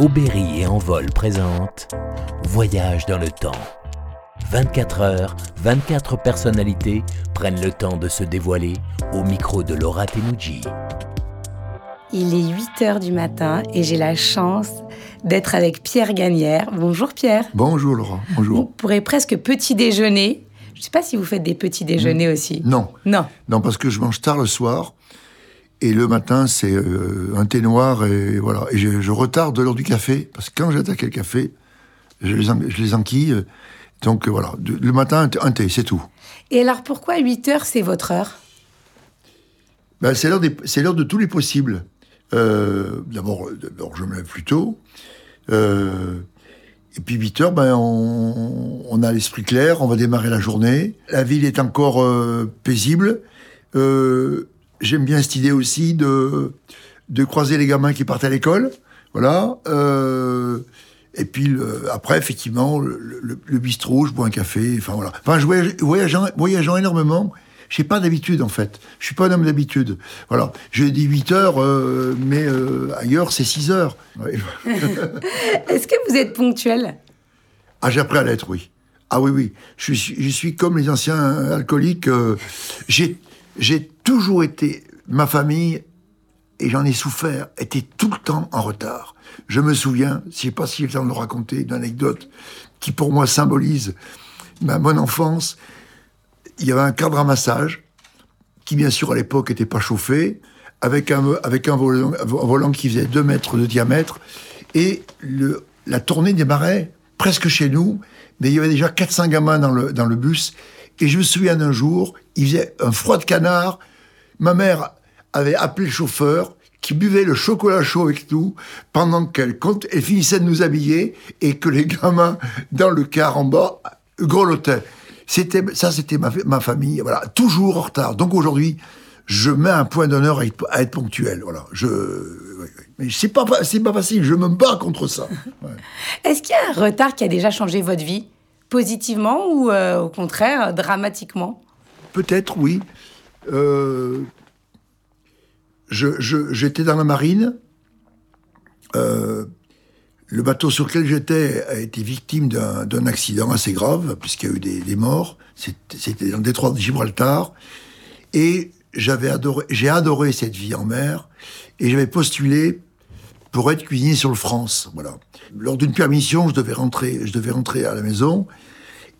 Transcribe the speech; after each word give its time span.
Aubéry 0.00 0.60
et 0.60 0.66
Envol 0.68 1.06
présente 1.06 1.88
Voyage 2.44 3.04
dans 3.06 3.18
le 3.18 3.32
temps. 3.32 3.50
24 4.48 5.00
heures, 5.00 5.36
24 5.56 6.22
personnalités 6.22 7.02
prennent 7.34 7.60
le 7.60 7.72
temps 7.72 7.96
de 7.96 8.06
se 8.06 8.22
dévoiler 8.22 8.74
au 9.12 9.24
micro 9.24 9.64
de 9.64 9.74
Laura 9.74 10.06
Tenuji. 10.06 10.60
Il 12.12 12.32
est 12.32 12.54
8 12.78 12.82
heures 12.82 13.00
du 13.00 13.10
matin 13.10 13.64
et 13.74 13.82
j'ai 13.82 13.96
la 13.96 14.14
chance 14.14 14.70
d'être 15.24 15.56
avec 15.56 15.82
Pierre 15.82 16.14
Gagnère. 16.14 16.70
Bonjour 16.72 17.12
Pierre. 17.12 17.46
Bonjour 17.54 17.96
Laura, 17.96 18.20
bonjour. 18.36 18.56
Vous 18.56 18.66
pourrez 18.66 19.00
presque 19.00 19.36
petit 19.36 19.74
déjeuner. 19.74 20.46
Je 20.74 20.78
ne 20.78 20.84
sais 20.84 20.90
pas 20.90 21.02
si 21.02 21.16
vous 21.16 21.24
faites 21.24 21.42
des 21.42 21.56
petits 21.56 21.84
déjeuners 21.84 22.28
aussi. 22.28 22.62
Non. 22.64 22.86
Non. 23.04 23.26
Non, 23.48 23.60
parce 23.60 23.76
que 23.76 23.90
je 23.90 23.98
mange 23.98 24.20
tard 24.20 24.38
le 24.38 24.46
soir. 24.46 24.94
Et 25.80 25.92
le 25.92 26.08
matin, 26.08 26.46
c'est 26.48 26.72
euh, 26.72 27.32
un 27.36 27.46
thé 27.46 27.60
noir 27.60 28.04
et 28.04 28.38
voilà. 28.38 28.66
Et 28.72 28.78
je, 28.78 29.00
je 29.00 29.10
retarde 29.12 29.58
l'heure 29.58 29.74
du 29.76 29.84
café 29.84 30.28
parce 30.34 30.50
que 30.50 30.60
quand 30.62 30.70
j'attaque 30.72 31.02
le 31.02 31.08
café, 31.08 31.52
je 32.20 32.34
les, 32.34 32.50
en- 32.50 32.60
je 32.68 32.82
les 32.82 32.94
enquille. 32.94 33.44
Donc 34.02 34.26
euh, 34.26 34.30
voilà, 34.30 34.54
De- 34.58 34.76
le 34.80 34.92
matin, 34.92 35.30
un 35.40 35.52
thé, 35.52 35.68
c'est 35.68 35.84
tout. 35.84 36.02
Et 36.50 36.60
alors 36.62 36.82
pourquoi 36.82 37.18
8 37.18 37.46
heures, 37.48 37.64
c'est 37.64 37.82
votre 37.82 38.10
heure? 38.10 38.38
Ben, 40.00 40.14
c'est 40.14 40.28
l'heure 40.28 40.40
de 40.94 41.02
tous 41.04 41.18
les 41.18 41.26
possibles. 41.28 41.84
Euh, 42.34 43.00
D'abord, 43.06 43.48
euh, 43.48 43.56
d'abord, 43.60 43.96
je 43.96 44.04
me 44.04 44.16
lève 44.16 44.24
plus 44.26 44.44
tôt. 44.44 44.78
Euh, 45.50 46.18
et 46.96 47.00
puis 47.00 47.14
8 47.16 47.40
heures, 47.40 47.52
ben, 47.52 47.74
on, 47.76 48.82
on 48.88 49.02
a 49.02 49.12
l'esprit 49.12 49.44
clair, 49.44 49.80
on 49.82 49.86
va 49.86 49.96
démarrer 49.96 50.28
la 50.30 50.40
journée. 50.40 50.94
La 51.10 51.22
ville 51.22 51.44
est 51.44 51.58
encore 51.60 52.02
euh, 52.02 52.52
paisible. 52.64 53.20
Euh, 53.76 54.48
J'aime 54.80 55.04
bien 55.04 55.20
cette 55.22 55.36
idée 55.36 55.52
aussi 55.52 55.94
de, 55.94 56.52
de 57.08 57.24
croiser 57.24 57.58
les 57.58 57.66
gamins 57.66 57.92
qui 57.92 58.04
partent 58.04 58.24
à 58.24 58.28
l'école. 58.30 58.70
Voilà. 59.12 59.58
Euh, 59.66 60.58
et 61.14 61.24
puis 61.24 61.44
le- 61.44 61.90
après, 61.92 62.18
effectivement, 62.18 62.78
le, 62.78 62.98
le- 63.22 63.38
le 63.44 63.58
bistrot, 63.58 64.06
je 64.06 64.12
bois 64.12 64.26
un 64.26 64.30
café. 64.30 64.76
Enfin 64.78 64.94
voilà. 64.94 65.12
Enfin, 65.20 65.38
je 65.38 65.46
voyage, 65.46 65.76
voyageant, 65.80 66.26
voyageant 66.36 66.76
énormément. 66.76 67.32
J'ai 67.70 67.84
pas 67.84 68.00
d'habitude 68.00 68.40
en 68.40 68.48
fait. 68.48 68.80
Je 68.98 69.06
suis 69.06 69.14
pas 69.14 69.26
un 69.26 69.32
homme 69.32 69.44
d'habitude. 69.44 69.98
Voilà. 70.28 70.52
Je 70.70 70.84
dis 70.84 71.02
8 71.04 71.32
heures, 71.32 71.60
euh, 71.62 72.16
mais 72.18 72.44
euh, 72.44 72.90
ailleurs 72.98 73.30
c'est 73.32 73.44
6 73.44 73.70
heures. 73.70 73.96
Ouais. 74.18 74.38
Est-ce 75.68 75.86
que 75.86 75.94
vous 76.08 76.16
êtes 76.16 76.32
ponctuel? 76.34 76.96
Ah, 77.82 77.90
j'ai 77.90 78.00
appris 78.00 78.18
à 78.18 78.22
l'être, 78.22 78.48
oui. 78.48 78.70
Ah 79.10 79.20
oui, 79.20 79.30
oui. 79.30 79.52
Je 79.76 79.92
suis, 79.94 80.22
je 80.22 80.28
suis 80.28 80.56
comme 80.56 80.78
les 80.78 80.88
anciens 80.88 81.16
alcooliques. 81.52 82.08
euh, 82.08 82.36
j'ai, 82.88 83.18
j'ai 83.58 83.88
toujours 84.04 84.42
été, 84.42 84.84
ma 85.06 85.26
famille, 85.26 85.82
et 86.60 86.70
j'en 86.70 86.84
ai 86.84 86.92
souffert, 86.92 87.48
était 87.58 87.84
tout 87.96 88.10
le 88.10 88.18
temps 88.18 88.48
en 88.52 88.62
retard. 88.62 89.14
Je 89.46 89.60
me 89.60 89.74
souviens, 89.74 90.22
je 90.30 90.36
sais 90.36 90.50
pas 90.50 90.66
si 90.66 90.82
j'ai 90.82 90.86
le 90.88 90.92
temps 90.92 91.04
de 91.04 91.08
le 91.08 91.14
raconter, 91.14 91.62
une 91.62 91.72
anecdote 91.72 92.28
qui 92.80 92.92
pour 92.92 93.12
moi 93.12 93.26
symbolise 93.26 93.94
ma 94.62 94.78
bonne 94.78 94.98
enfance. 94.98 95.56
Il 96.58 96.66
y 96.66 96.72
avait 96.72 96.80
un 96.80 96.92
cadre 96.92 97.18
à 97.18 97.24
massage 97.24 97.84
qui, 98.64 98.76
bien 98.76 98.90
sûr, 98.90 99.12
à 99.12 99.14
l'époque, 99.14 99.50
n'était 99.50 99.66
pas 99.66 99.80
chauffé, 99.80 100.40
avec 100.80 101.10
un, 101.10 101.34
avec 101.42 101.68
un 101.68 101.76
volant, 101.76 102.70
qui 102.72 102.88
faisait 102.88 103.06
2 103.06 103.22
mètres 103.22 103.56
de 103.56 103.66
diamètre. 103.66 104.20
Et 104.74 105.02
la 105.86 106.00
tournée 106.00 106.32
démarrait 106.32 106.92
presque 107.16 107.48
chez 107.48 107.68
nous, 107.68 108.00
mais 108.40 108.48
il 108.48 108.54
y 108.54 108.58
avait 108.58 108.68
déjà 108.68 108.88
400 108.88 109.28
gamins 109.28 109.58
dans 109.58 109.70
le, 109.70 109.92
dans 109.92 110.06
le 110.06 110.16
bus. 110.16 110.54
Et 111.00 111.08
je 111.08 111.18
me 111.18 111.22
souviens 111.22 111.56
d'un 111.56 111.72
jour, 111.72 112.14
il 112.36 112.46
faisait 112.46 112.74
un 112.80 112.92
froid 112.92 113.18
de 113.18 113.24
canard. 113.24 113.78
Ma 114.38 114.54
mère 114.54 114.90
avait 115.32 115.54
appelé 115.54 115.86
le 115.86 115.92
chauffeur 115.92 116.56
qui 116.80 116.94
buvait 116.94 117.24
le 117.24 117.34
chocolat 117.34 117.82
chaud 117.82 118.04
avec 118.04 118.30
nous 118.30 118.54
pendant 118.92 119.26
qu'elle 119.26 119.58
elle 119.92 120.02
finissait 120.02 120.40
de 120.40 120.44
nous 120.44 120.62
habiller 120.62 121.14
et 121.40 121.58
que 121.58 121.68
les 121.68 121.86
gamins 121.86 122.38
dans 122.72 122.90
le 122.90 123.04
car 123.04 123.36
en 123.36 123.44
bas 123.44 123.80
grelottaient. 124.20 124.82
C'était, 125.26 125.62
ça, 125.74 125.92
c'était 125.92 126.18
ma, 126.18 126.32
ma 126.46 126.60
famille, 126.60 127.00
voilà, 127.00 127.26
toujours 127.34 127.76
en 127.76 127.82
retard. 127.82 128.14
Donc 128.14 128.32
aujourd'hui, 128.32 128.78
je 129.26 129.50
mets 129.50 129.70
un 129.70 129.84
point 129.84 130.08
d'honneur 130.08 130.38
à 130.38 130.46
être, 130.46 130.66
à 130.70 130.80
être 130.80 130.92
ponctuel, 130.92 131.40
voilà. 131.42 131.66
Je, 131.72 131.86
oui, 131.86 132.66
oui. 132.78 132.84
mais 132.98 133.08
c'est 133.10 133.28
pas, 133.28 133.44
c'est 133.62 133.80
pas 133.80 133.92
facile, 133.92 134.24
je 134.24 134.34
me 134.34 134.48
bats 134.48 134.78
contre 134.80 135.06
ça. 135.06 135.28
Ouais. 135.62 135.70
Est-ce 136.24 136.40
qu'il 136.40 136.54
y 136.54 136.54
a 136.54 136.70
un 136.70 136.84
retard 136.86 137.14
qui 137.14 137.24
a 137.24 137.28
déjà 137.28 137.50
changé 137.50 137.82
votre 137.82 138.04
vie? 138.04 138.28
Positivement 138.68 139.46
ou 139.52 139.70
euh, 139.70 140.00
au 140.00 140.08
contraire, 140.08 140.74
dramatiquement? 140.74 141.62
Peut-être, 142.12 142.58
oui. 142.58 142.80
Euh, 143.50 144.22
J'étais 145.90 146.84
dans 146.84 146.96
la 146.96 147.04
marine. 147.04 147.56
Euh, 148.96 149.46
le 150.26 150.42
bateau 150.42 150.70
sur 150.70 150.86
lequel 150.86 151.06
j'étais 151.06 151.64
a 151.66 151.78
été 151.78 152.02
victime 152.02 152.48
d'un 152.48 153.06
accident 153.06 153.50
assez 153.50 153.72
grave, 153.72 154.16
puisqu'il 154.20 154.50
y 154.50 154.52
a 154.52 154.56
eu 154.56 154.60
des, 154.60 154.80
des 154.80 154.96
morts. 154.96 155.38
C'était 155.54 156.30
dans 156.30 156.36
le 156.36 156.42
détroit 156.42 156.70
de 156.70 156.78
Gibraltar. 156.78 157.54
Et 158.34 158.72
adoré, 159.30 159.64
j'ai 159.70 159.88
adoré 159.88 160.32
cette 160.32 160.54
vie 160.54 160.74
en 160.74 160.84
mer. 160.84 161.28
Et 161.80 161.90
j'avais 161.90 162.06
postulé 162.06 162.80
pour 163.58 163.72
être 163.72 163.82
cuisinier 163.82 164.14
sur 164.14 164.28
le 164.28 164.36
France. 164.36 164.88
Voilà. 164.94 165.18
Lors 165.58 165.76
d'une 165.76 165.90
permission, 165.90 166.48
je 166.48 166.54
devais 166.54 166.74
rentrer, 166.74 167.22
je 167.24 167.32
devais 167.32 167.50
rentrer 167.50 167.84
à 167.84 167.92
la 167.92 168.02
maison. 168.02 168.46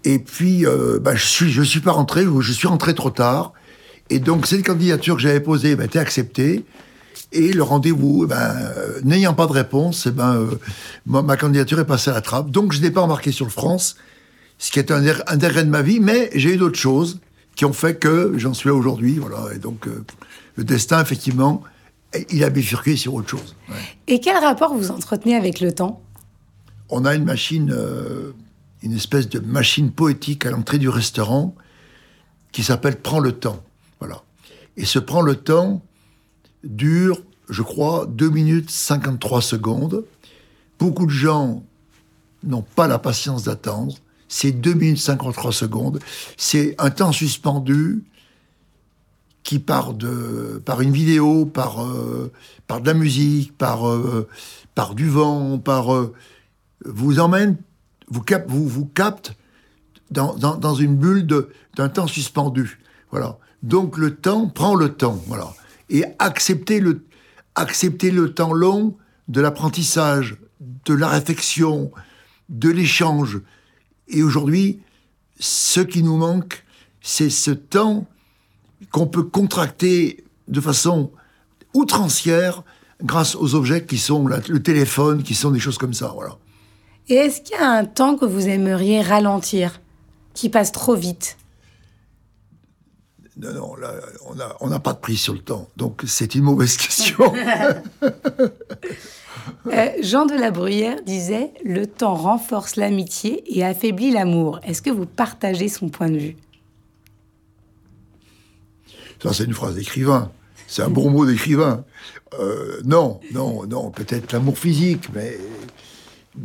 Et 0.05 0.21
puis, 0.21 0.65
euh, 0.65 1.01
bah, 1.01 1.17
je 1.17 1.27
suis, 1.27 1.51
je 1.51 1.61
suis 1.61 1.81
pas 1.81 1.91
rentré, 1.91 2.25
je 2.39 2.53
suis 2.53 2.69
rentré 2.69 2.95
trop 2.95 3.11
tard. 3.11 3.53
Et 4.11 4.21
donc, 4.21 4.47
cette 4.47 4.65
candidature 4.65 5.17
que 5.17 5.23
j'avais 5.23 5.41
posée 5.41 5.75
bah, 5.75 5.87
était 5.87 5.99
acceptée. 5.99 6.65
Et 7.33 7.53
le 7.53 7.65
rendez-vous, 7.65 8.27
eh 8.27 8.29
ben, 8.29 8.37
euh, 8.37 9.01
n'ayant 9.03 9.35
pas 9.35 9.49
de 9.49 9.53
réponse, 9.55 10.07
eh 10.07 10.13
ben, 10.13 10.37
euh, 10.37 10.47
ma, 11.05 11.37
candidature 11.37 11.81
est 11.81 11.85
passée 11.85 12.11
à 12.11 12.15
la 12.15 12.21
trappe. 12.21 12.53
Donc, 12.53 12.73
je 12.73 12.81
n'ai 12.81 12.93
pas 12.93 13.01
embarqué 13.01 13.33
sur 13.33 13.45
le 13.45 13.51
France, 13.51 13.97
ce 14.59 14.71
qui 14.71 14.79
est 14.79 14.93
un, 14.93 15.03
un 15.27 15.37
de 15.37 15.63
ma 15.65 15.83
vie. 15.83 15.99
Mais 15.99 16.31
j'ai 16.33 16.55
eu 16.55 16.59
d'autres 16.59 16.79
choses 16.79 17.19
qui 17.57 17.65
ont 17.65 17.73
fait 17.73 17.97
que 17.97 18.35
j'en 18.37 18.55
suis 18.55 18.69
là 18.69 18.77
aujourd'hui. 18.77 19.19
Voilà. 19.19 19.53
Et 19.53 19.59
donc, 19.59 19.89
le 20.55 20.63
destin, 20.63 21.03
effectivement, 21.03 21.65
il 22.31 22.45
a 22.45 22.51
bifurqué 22.51 22.97
sur 22.97 23.15
autre 23.15 23.29
chose. 23.29 23.57
Ouais. 23.69 23.77
Et 24.07 24.21
quel 24.21 24.37
rapport 24.37 24.75
vous 24.75 24.91
entretenez 24.91 25.35
avec 25.35 25.61
le 25.61 25.73
temps? 25.73 26.03
On 26.89 27.05
a 27.05 27.15
une 27.15 27.25
machine, 27.25 27.71
euh, 27.71 28.33
une 28.83 28.95
espèce 28.95 29.29
de 29.29 29.41
machine 29.41 29.91
poétique 29.93 30.47
à 30.47 30.51
l'entrée 30.51 30.79
du 30.79 30.89
restaurant 30.89 31.55
qui 32.53 32.63
s'appelle 32.63 33.01
Prends 33.01 33.21
le 33.21 33.33
temps. 33.33 33.63
Voilà. 34.01 34.23
Et 34.77 34.85
ce 34.85 34.99
Prends 34.99 35.21
le 35.21 35.37
temps 35.37 35.83
dure, 36.65 37.21
je 37.49 37.63
crois, 37.63 38.07
2 38.07 38.31
minutes 38.31 38.71
53 38.71 39.43
secondes. 39.43 40.05
Beaucoup 40.79 41.07
de 41.07 41.11
gens 41.11 41.63
n'ont 42.43 42.63
pas 42.63 42.89
la 42.89 42.99
patience 42.99 43.45
d'attendre. 43.45 43.97
C'est 44.29 44.53
2 44.53 44.75
minutes 44.75 44.99
53 44.99 45.53
secondes. 45.53 46.01
C'est 46.37 46.75
un 46.79 46.91
temps 46.91 47.13
suspendu 47.13 48.05
qui 49.49 49.61
part 49.61 49.95
de 49.95 50.61
par 50.67 50.83
une 50.83 50.93
vidéo, 50.93 51.47
par 51.47 51.83
euh, 51.83 52.31
par 52.67 52.83
de 52.83 52.87
la 52.87 52.93
musique, 52.93 53.57
par 53.57 53.89
euh, 53.89 54.29
par 54.75 54.95
du 54.95 55.09
vent, 55.09 55.59
par 55.59 55.95
euh, 55.95 56.13
vous 56.85 57.19
emmène, 57.19 57.57
vous 58.09 58.21
cap, 58.21 58.45
vous 58.47 58.69
vous 58.69 58.85
capte 58.85 59.33
dans, 60.11 60.35
dans, 60.37 60.75
une 60.75 60.97
bulle 60.97 61.27
d'un 61.75 61.89
temps 61.89 62.07
suspendu. 62.07 62.79
Voilà. 63.11 63.39
Donc 63.63 63.97
le 63.97 64.17
temps 64.17 64.49
prend 64.49 64.75
le 64.75 64.93
temps. 64.93 65.19
Voilà. 65.29 65.55
Et 65.89 66.05
accepter 66.19 66.79
le 66.79 67.07
accepter 67.55 68.11
le 68.11 68.35
temps 68.35 68.53
long 68.53 68.99
de 69.29 69.41
l'apprentissage, 69.41 70.37
de 70.61 70.93
la 70.93 71.09
réflexion, 71.09 71.91
de 72.51 72.69
l'échange. 72.69 73.41
Et 74.09 74.23
aujourd'hui, 74.23 74.83
ce 75.41 75.81
qui 75.81 76.03
nous 76.03 76.19
manque, 76.19 76.67
c'est 77.01 77.31
ce 77.31 77.53
temps 77.53 78.07
qu'on 78.93 79.07
peut 79.07 79.23
contracter 79.25 80.25
de 80.49 80.61
façon 80.61 81.11
outrancière 81.75 82.63
grâce 83.03 83.37
aux 83.37 83.55
objets 83.55 83.85
qui 83.85 83.99
sont 83.99 84.27
la- 84.27 84.41
le 84.49 84.63
téléphone, 84.63 85.23
qui 85.23 85.35
sont 85.35 85.51
des 85.51 85.61
choses 85.61 85.79
comme 85.79 85.95
ça. 85.95 86.13
Voilà. 86.15 86.37
Et 87.09 87.15
est-ce 87.15 87.41
qu'il 87.41 87.57
y 87.57 87.61
a 87.61 87.71
un 87.71 87.85
temps 87.85 88.17
que 88.17 88.25
vous 88.25 88.49
aimeriez 88.49 89.01
ralentir, 89.03 89.81
qui 90.35 90.49
passe 90.49 90.73
trop 90.73 90.95
vite? 90.95 91.37
Non, 93.41 93.53
non, 93.53 93.77
là, 93.77 93.95
on 94.27 94.35
n'a 94.35 94.57
on 94.61 94.69
n'a 94.69 94.81
pas 94.81 94.93
de 94.95 94.99
prise 94.99 95.21
sur 95.21 95.33
le 95.33 95.39
temps. 95.39 95.69
Donc, 95.77 96.03
c'est 96.07 96.35
une 96.35 96.43
mauvaise 96.43 96.77
question. 96.77 97.33
Euh, 99.67 99.89
Jean 100.03 100.27
de 100.27 100.35
la 100.35 100.51
Bruyère 100.51 101.03
disait 101.07 101.53
Le 101.65 101.87
temps 101.87 102.15
renforce 102.15 102.77
l'amitié 102.77 103.43
et 103.57 103.65
affaiblit 103.65 104.11
l'amour. 104.11 104.61
Est-ce 104.63 104.83
que 104.83 104.91
vous 104.91 105.07
partagez 105.07 105.69
son 105.69 105.89
point 105.89 106.11
de 106.11 106.19
vue? 106.19 106.37
Ça, 109.23 109.33
c'est 109.33 109.45
une 109.45 109.55
phrase 109.55 109.75
d'écrivain. 109.75 110.31
C'est 110.67 110.83
un 110.83 110.91
bon 110.91 111.11
mot 111.11 111.25
d'écrivain. 111.27 111.85
Euh, 112.39 112.81
non, 112.85 113.21
non, 113.33 113.65
non, 113.67 113.91
peut-être 113.91 114.33
l'amour 114.33 114.59
physique, 114.59 115.09
mais, 115.15 115.39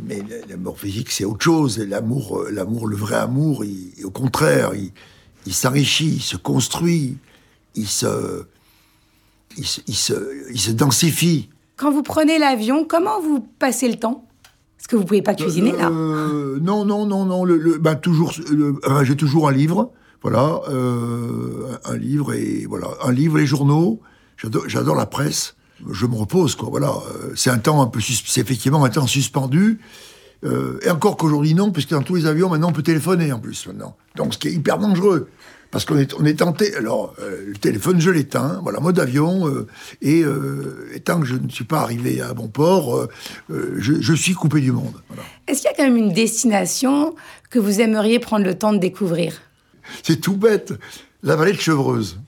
mais 0.06 0.22
l'amour 0.48 0.78
physique, 0.78 1.10
c'est 1.10 1.24
autre 1.24 1.44
chose. 1.44 1.78
L'amour, 1.78 2.38
euh, 2.40 2.50
l'amour, 2.50 2.86
le 2.86 2.96
vrai 2.96 3.16
amour, 3.16 3.64
il- 3.64 3.92
au 4.04 4.10
contraire, 4.10 4.72
il, 4.74 4.92
il 5.46 5.52
s'enrichit, 5.54 6.14
il 6.16 6.22
se 6.22 6.36
construit, 6.36 7.18
il 7.74 7.86
se, 7.86 8.44
il 9.58 9.66
se, 9.66 9.80
il 9.86 9.94
se, 9.94 10.14
il 10.50 10.58
se 10.60 10.70
densifie. 10.70 11.50
Quand 11.76 11.92
vous 11.92 12.02
prenez 12.02 12.38
l'avion, 12.38 12.84
comment 12.88 13.20
vous 13.20 13.40
passez 13.58 13.88
le 13.88 13.96
temps? 13.96 14.26
Est-ce 14.80 14.88
que 14.88 14.96
vous 14.96 15.04
pouvez 15.04 15.22
pas 15.22 15.34
cuisiner 15.34 15.72
là 15.72 15.90
Euh, 15.90 16.58
Non, 16.60 16.84
non, 16.84 17.06
non, 17.06 17.24
non. 17.24 17.44
Le, 17.44 17.56
le- 17.56 17.78
ben, 17.78 17.94
toujours, 17.94 18.32
le- 18.50 18.76
euh, 18.84 19.04
j'ai 19.04 19.16
toujours 19.16 19.48
un 19.48 19.52
livre. 19.52 19.92
Voilà, 20.24 20.62
euh, 20.70 21.76
un 21.84 21.96
livre 21.98 22.32
et 22.32 22.64
voilà, 22.66 22.88
un 23.04 23.12
livre, 23.12 23.36
les 23.36 23.44
journaux. 23.44 24.00
J'adore, 24.38 24.96
la 24.96 25.04
presse. 25.04 25.54
Je 25.90 26.06
me 26.06 26.14
repose, 26.14 26.54
quoi. 26.54 26.70
Voilà, 26.70 26.88
Euh, 26.92 27.32
c'est 27.36 27.50
un 27.50 27.58
temps 27.58 27.82
un 27.82 27.86
peu, 27.86 28.00
c'est 28.00 28.40
effectivement 28.40 28.82
un 28.84 28.88
temps 28.88 29.06
suspendu. 29.06 29.80
Euh, 30.44 30.78
et 30.82 30.88
encore 30.88 31.18
qu'aujourd'hui 31.18 31.52
non, 31.52 31.70
puisque 31.70 31.90
dans 31.90 32.02
tous 32.02 32.14
les 32.14 32.26
avions 32.26 32.48
maintenant 32.48 32.68
on 32.68 32.72
peut 32.72 32.82
téléphoner 32.82 33.32
en 33.32 33.38
plus 33.38 33.66
maintenant. 33.66 33.96
Donc 34.16 34.32
ce 34.32 34.38
qui 34.38 34.48
est 34.48 34.52
hyper 34.52 34.78
dangereux. 34.78 35.28
Parce 35.70 35.84
qu'on 35.84 35.98
est, 35.98 36.14
on 36.18 36.24
est 36.24 36.38
tenté. 36.38 36.74
Alors, 36.76 37.14
le 37.18 37.54
téléphone, 37.54 38.00
je 38.00 38.08
l'éteins. 38.08 38.60
Voilà, 38.62 38.78
mode 38.78 38.98
avion. 39.00 39.66
et, 40.00 40.22
et 40.94 41.00
tant 41.00 41.18
que 41.18 41.26
je 41.26 41.34
ne 41.34 41.48
suis 41.48 41.64
pas 41.64 41.80
arrivé 41.80 42.20
à 42.20 42.32
bon 42.32 42.46
port, 42.46 43.08
je, 43.48 44.14
suis 44.14 44.34
coupé 44.34 44.60
du 44.60 44.70
monde. 44.70 44.94
Est-ce 45.48 45.62
qu'il 45.62 45.70
y 45.70 45.74
a 45.74 45.76
quand 45.76 45.82
même 45.82 45.96
une 45.96 46.12
destination 46.12 47.16
que 47.50 47.58
vous 47.58 47.80
aimeriez 47.80 48.20
prendre 48.20 48.44
le 48.44 48.56
temps 48.56 48.72
de 48.72 48.78
découvrir? 48.78 49.40
C'est 50.02 50.20
tout 50.20 50.36
bête. 50.36 50.72
La 51.22 51.36
vallée 51.36 51.52
de 51.52 51.60
Chevreuse. 51.60 52.18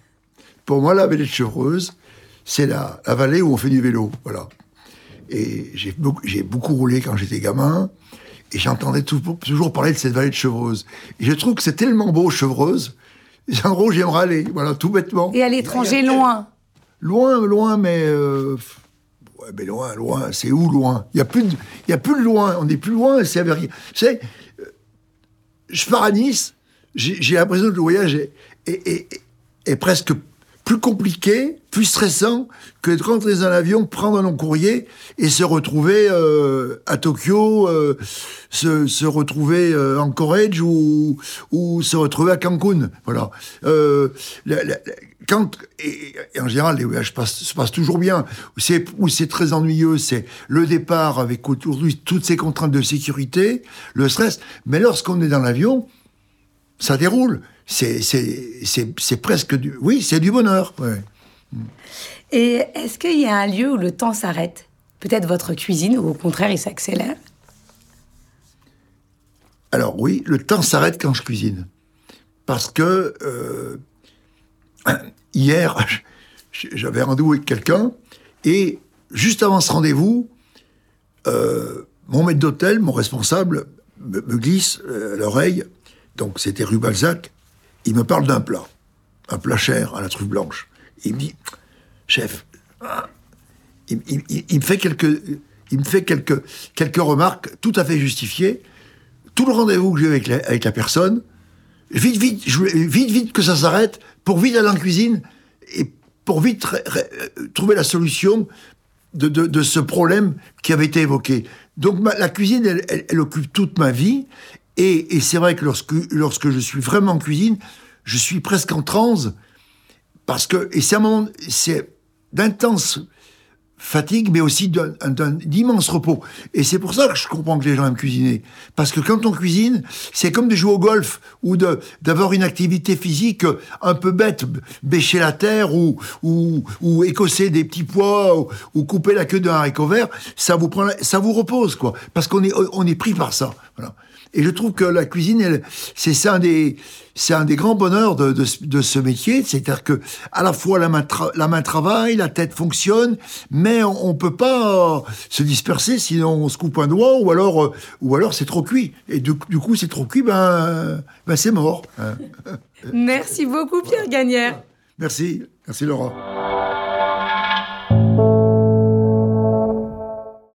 Pour 0.64 0.80
moi, 0.80 0.94
la 0.94 1.06
vallée 1.06 1.24
de 1.24 1.28
Chevreuse, 1.30 1.92
c'est 2.44 2.66
la, 2.66 3.00
la 3.06 3.14
vallée 3.14 3.42
où 3.42 3.52
on 3.52 3.56
fait 3.56 3.68
du 3.70 3.80
vélo. 3.80 4.10
Voilà. 4.24 4.48
Et 5.28 5.70
j'ai 5.74 5.92
beaucoup, 5.92 6.20
j'ai 6.24 6.42
beaucoup 6.42 6.74
roulé 6.74 7.00
quand 7.00 7.16
j'étais 7.16 7.40
gamin. 7.40 7.90
Et 8.52 8.58
j'entendais 8.58 9.02
tout- 9.02 9.20
toujours 9.44 9.72
parler 9.72 9.92
de 9.92 9.98
cette 9.98 10.12
vallée 10.12 10.30
de 10.30 10.34
Chevreuse. 10.34 10.86
Et 11.20 11.24
je 11.24 11.32
trouve 11.32 11.54
que 11.54 11.62
c'est 11.62 11.74
tellement 11.76 12.12
beau, 12.12 12.30
Chevreuse. 12.30 12.96
Endroit 13.64 13.86
où 13.86 13.92
j'aimerais 13.92 14.22
aller. 14.22 14.44
Voilà, 14.52 14.74
tout 14.74 14.88
bêtement. 14.90 15.32
Et 15.34 15.42
à 15.42 15.48
l'étranger, 15.48 16.02
loin 16.02 16.46
Loin, 17.00 17.44
loin, 17.46 17.76
mais. 17.76 18.02
euh, 18.06 18.56
ouais, 19.38 19.48
mais 19.56 19.64
loin, 19.66 19.94
loin. 19.94 20.32
C'est 20.32 20.50
où 20.50 20.70
loin? 20.70 21.06
Il 21.12 21.18
n'y 21.18 21.20
a, 21.20 21.24
plus 21.26 21.42
de- 21.42 21.56
il 21.86 21.90
y 21.90 21.94
a 21.94 21.98
plus 21.98 22.14
de 22.18 22.24
loin. 22.24 22.56
On 22.58 22.64
n'est 22.64 22.76
plus 22.78 22.92
loin, 22.92 23.22
c'est 23.24 23.40
avec. 23.40 23.60
Tu 23.60 23.68
sais, 23.94 24.20
je 25.68 25.86
pars 25.90 26.02
à 26.04 26.10
Nice, 26.10 26.54
j'ai 26.96 27.34
l'impression 27.36 27.66
que 27.70 27.74
le 27.74 27.80
voyage 27.80 28.14
est, 28.14 28.32
est- 28.66 29.06
est- 29.66 29.76
presque 29.76 30.12
plus 30.64 30.78
compliqué, 30.80 31.58
plus 31.70 31.84
stressant 31.84 32.48
que 32.82 32.90
de 32.90 33.00
rentrer 33.00 33.34
dans 33.34 33.44
un 33.44 33.52
avion, 33.52 33.86
prendre 33.86 34.18
un 34.18 34.22
long 34.22 34.34
courrier 34.36 34.88
et 35.16 35.28
se 35.28 35.44
retrouver 35.44 36.08
euh, 36.10 36.82
à 36.86 36.96
Tokyo, 36.96 37.68
euh, 37.68 37.96
se, 38.50 38.88
se 38.88 39.06
retrouver 39.06 39.72
euh, 39.72 40.00
en 40.00 40.10
Corrège 40.10 40.60
ou, 40.60 41.18
ou 41.52 41.82
se 41.82 41.96
retrouver 41.96 42.32
à 42.32 42.36
Cancun. 42.36 42.90
Voilà. 43.04 43.30
Euh, 43.64 44.08
la- 44.44 44.64
la- 44.64 44.78
quand, 45.28 45.56
et, 45.78 46.14
et 46.34 46.40
en 46.40 46.48
général, 46.48 46.78
les 46.78 46.84
voyages 46.84 47.14
passent- 47.14 47.42
se 47.44 47.54
passent 47.54 47.70
toujours 47.72 47.98
bien. 47.98 48.24
C'est 48.56 48.84
où 48.98 49.08
c'est 49.08 49.26
très 49.28 49.52
ennuyeux, 49.52 49.98
c'est 49.98 50.24
le 50.48 50.66
départ 50.66 51.20
avec 51.20 51.48
aujourd'hui 51.48 51.96
toutes 52.04 52.24
ces 52.24 52.36
contraintes 52.36 52.72
de 52.72 52.82
sécurité, 52.82 53.62
le 53.94 54.08
stress. 54.08 54.40
Mais 54.66 54.80
lorsqu'on 54.80 55.20
est 55.20 55.28
dans 55.28 55.40
l'avion, 55.40 55.86
ça 56.78 56.96
déroule. 56.96 57.42
C'est 57.66 59.22
presque 59.22 59.54
du... 59.56 59.76
Oui, 59.80 60.02
c'est 60.02 60.20
du 60.20 60.30
bonheur. 60.30 60.74
ouais. 60.78 61.02
Et 62.32 62.64
est-ce 62.74 62.98
qu'il 62.98 63.20
y 63.20 63.26
a 63.26 63.36
un 63.36 63.46
lieu 63.46 63.72
où 63.72 63.76
le 63.76 63.92
temps 63.92 64.12
s'arrête? 64.12 64.68
Peut-être 65.00 65.26
votre 65.26 65.54
cuisine, 65.54 65.98
ou 65.98 66.08
au 66.08 66.14
contraire, 66.14 66.50
il 66.50 66.58
s'accélère? 66.58 67.16
Alors 69.72 70.00
oui, 70.00 70.22
le 70.26 70.38
temps 70.38 70.62
s'arrête 70.62 71.00
quand 71.00 71.14
je 71.14 71.22
cuisine. 71.22 71.66
Parce 72.46 72.70
que 72.70 73.14
euh, 73.22 73.76
hier, 75.34 75.76
j'avais 76.52 77.02
rendez-vous 77.02 77.32
avec 77.34 77.44
quelqu'un 77.44 77.92
et 78.44 78.78
juste 79.10 79.42
avant 79.42 79.60
ce 79.60 79.72
rendez-vous, 79.72 80.28
euh, 81.26 81.86
mon 82.08 82.24
maître 82.24 82.38
d'hôtel, 82.38 82.78
mon 82.78 82.92
responsable, 82.92 83.66
me, 84.00 84.20
me 84.20 84.36
glisse 84.36 84.80
euh, 84.86 85.14
à 85.14 85.16
l'oreille, 85.16 85.64
donc 86.16 86.38
c'était 86.40 86.64
rue 86.64 86.78
Balzac, 86.78 87.30
il 87.84 87.94
me 87.94 88.04
parle 88.04 88.26
d'un 88.26 88.40
plat, 88.40 88.66
un 89.28 89.38
plat 89.38 89.56
cher 89.56 89.94
à 89.94 90.00
la 90.00 90.08
truffe 90.08 90.28
blanche. 90.28 90.68
Il 91.04 91.14
me 91.14 91.18
dit, 91.18 91.34
chef, 92.08 92.46
ah, 92.80 93.08
il, 93.88 93.98
me 94.56 94.60
fait 94.60 94.78
quelques, 94.78 95.22
il 95.70 95.78
me 95.78 95.84
fait 95.84 96.02
quelques, 96.02 96.96
remarques 96.96 97.50
tout 97.60 97.72
à 97.76 97.84
fait 97.84 97.98
justifiées. 97.98 98.62
Tout 99.34 99.46
le 99.46 99.52
rendez-vous 99.52 99.92
que 99.92 100.00
j'ai 100.00 100.06
avec 100.06 100.28
avec 100.28 100.64
la 100.64 100.72
personne, 100.72 101.22
vite, 101.90 102.16
vite, 102.16 102.44
vite, 102.46 103.10
vite 103.10 103.32
que 103.32 103.42
ça 103.42 103.54
s'arrête, 103.54 104.00
pour 104.24 104.38
vite 104.38 104.56
aller 104.56 104.68
en 104.68 104.74
cuisine 104.74 105.22
et 105.74 105.92
pour 106.24 106.40
vite 106.40 106.66
euh, 106.74 107.48
trouver 107.54 107.74
la 107.74 107.84
solution 107.84 108.48
de, 109.14 109.62
ce 109.62 109.80
problème 109.80 110.34
qui 110.62 110.72
avait 110.72 110.84
été 110.84 111.00
évoqué. 111.00 111.44
Donc 111.76 112.00
la 112.18 112.28
cuisine, 112.28 112.80
elle 112.88 113.20
occupe 113.20 113.50
toute 113.52 113.78
ma 113.78 113.90
vie. 113.90 114.26
Et, 114.76 115.16
et 115.16 115.20
c'est 115.20 115.38
vrai 115.38 115.56
que 115.56 115.64
lorsque, 115.64 115.92
lorsque 116.10 116.50
je 116.50 116.58
suis 116.58 116.80
vraiment 116.80 117.12
en 117.12 117.18
cuisine, 117.18 117.58
je 118.04 118.18
suis 118.18 118.40
presque 118.40 118.72
en 118.72 118.82
transe. 118.82 119.32
Parce 120.26 120.46
que, 120.46 120.68
et 120.72 120.80
c'est 120.80 120.96
un 120.96 121.00
moment, 121.00 121.28
c'est 121.48 121.90
d'intense 122.32 123.00
fatigue, 123.78 124.30
mais 124.32 124.40
aussi 124.40 124.68
d'immense 124.68 125.88
repos. 125.88 126.20
Et 126.54 126.64
c'est 126.64 126.78
pour 126.78 126.94
ça 126.94 127.08
que 127.08 127.14
je 127.14 127.28
comprends 127.28 127.58
que 127.58 127.66
les 127.66 127.76
gens 127.76 127.86
aiment 127.86 127.96
cuisiner. 127.96 128.42
Parce 128.74 128.90
que 128.90 129.00
quand 129.00 129.26
on 129.26 129.32
cuisine, 129.32 129.82
c'est 130.12 130.32
comme 130.32 130.48
de 130.48 130.56
jouer 130.56 130.72
au 130.72 130.78
golf 130.78 131.20
ou 131.42 131.56
d'avoir 131.56 132.32
une 132.32 132.42
activité 132.42 132.96
physique 132.96 133.44
un 133.82 133.94
peu 133.94 134.12
bête, 134.12 134.44
bêcher 134.82 135.18
la 135.18 135.32
terre 135.32 135.74
ou 135.74 136.00
ou, 136.22 136.64
ou 136.80 137.04
écosser 137.04 137.50
des 137.50 137.64
petits 137.64 137.84
pois 137.84 138.38
ou, 138.38 138.48
ou 138.74 138.84
couper 138.84 139.14
la 139.14 139.26
queue 139.26 139.40
d'un 139.40 139.54
haricot 139.54 139.86
vert. 139.86 140.08
Ça 140.36 140.56
vous 140.56 140.68
prend, 140.68 140.88
ça 141.02 141.18
vous 141.18 141.32
repose 141.32 141.76
quoi. 141.76 141.92
Parce 142.14 142.28
qu'on 142.28 142.42
est 142.42 142.52
on 142.72 142.86
est 142.86 142.94
pris 142.94 143.12
par 143.12 143.34
ça. 143.34 143.54
Voilà. 143.76 143.94
Et 144.34 144.42
je 144.42 144.50
trouve 144.50 144.72
que 144.72 144.84
la 144.84 145.04
cuisine, 145.06 145.60
c'est 145.94 146.28
un 146.28 146.38
des, 146.38 146.76
c'est 147.14 147.32
un 147.34 147.44
des 147.44 147.56
grands 147.56 147.74
bonheurs 147.74 148.16
de, 148.16 148.32
de, 148.32 148.44
ce- 148.44 148.64
de 148.64 148.82
ce 148.82 148.98
métier. 148.98 149.42
C'est-à-dire 149.42 149.82
que 149.82 150.00
à 150.32 150.42
la 150.42 150.52
fois 150.52 150.78
la 150.78 150.88
main, 150.88 151.00
tra- 151.02 151.30
la 151.34 151.48
main 151.48 151.62
travaille, 151.62 152.16
la 152.16 152.28
tête 152.28 152.52
fonctionne, 152.52 153.16
mais 153.50 153.82
on, 153.82 154.06
on 154.08 154.14
peut 154.14 154.36
pas 154.36 154.96
euh, 154.96 155.00
se 155.30 155.42
disperser 155.42 155.98
sinon 155.98 156.30
on 156.32 156.48
se 156.48 156.58
coupe 156.58 156.76
un 156.78 156.86
doigt 156.86 157.18
ou 157.20 157.30
alors, 157.30 157.64
euh, 157.64 157.72
ou 158.02 158.14
alors 158.16 158.34
c'est 158.34 158.44
trop 158.44 158.62
cuit. 158.62 158.92
Et 159.08 159.20
du, 159.20 159.32
du 159.48 159.58
coup, 159.58 159.74
c'est 159.76 159.88
trop 159.88 160.04
cuit, 160.04 160.22
ben, 160.22 161.02
ben 161.26 161.36
c'est 161.36 161.52
mort. 161.52 161.82
Merci 162.92 163.46
beaucoup, 163.46 163.82
Pierre 163.82 164.08
Gagnère. 164.08 164.62
Merci, 164.98 165.42
merci 165.66 165.84
Laura. 165.84 166.12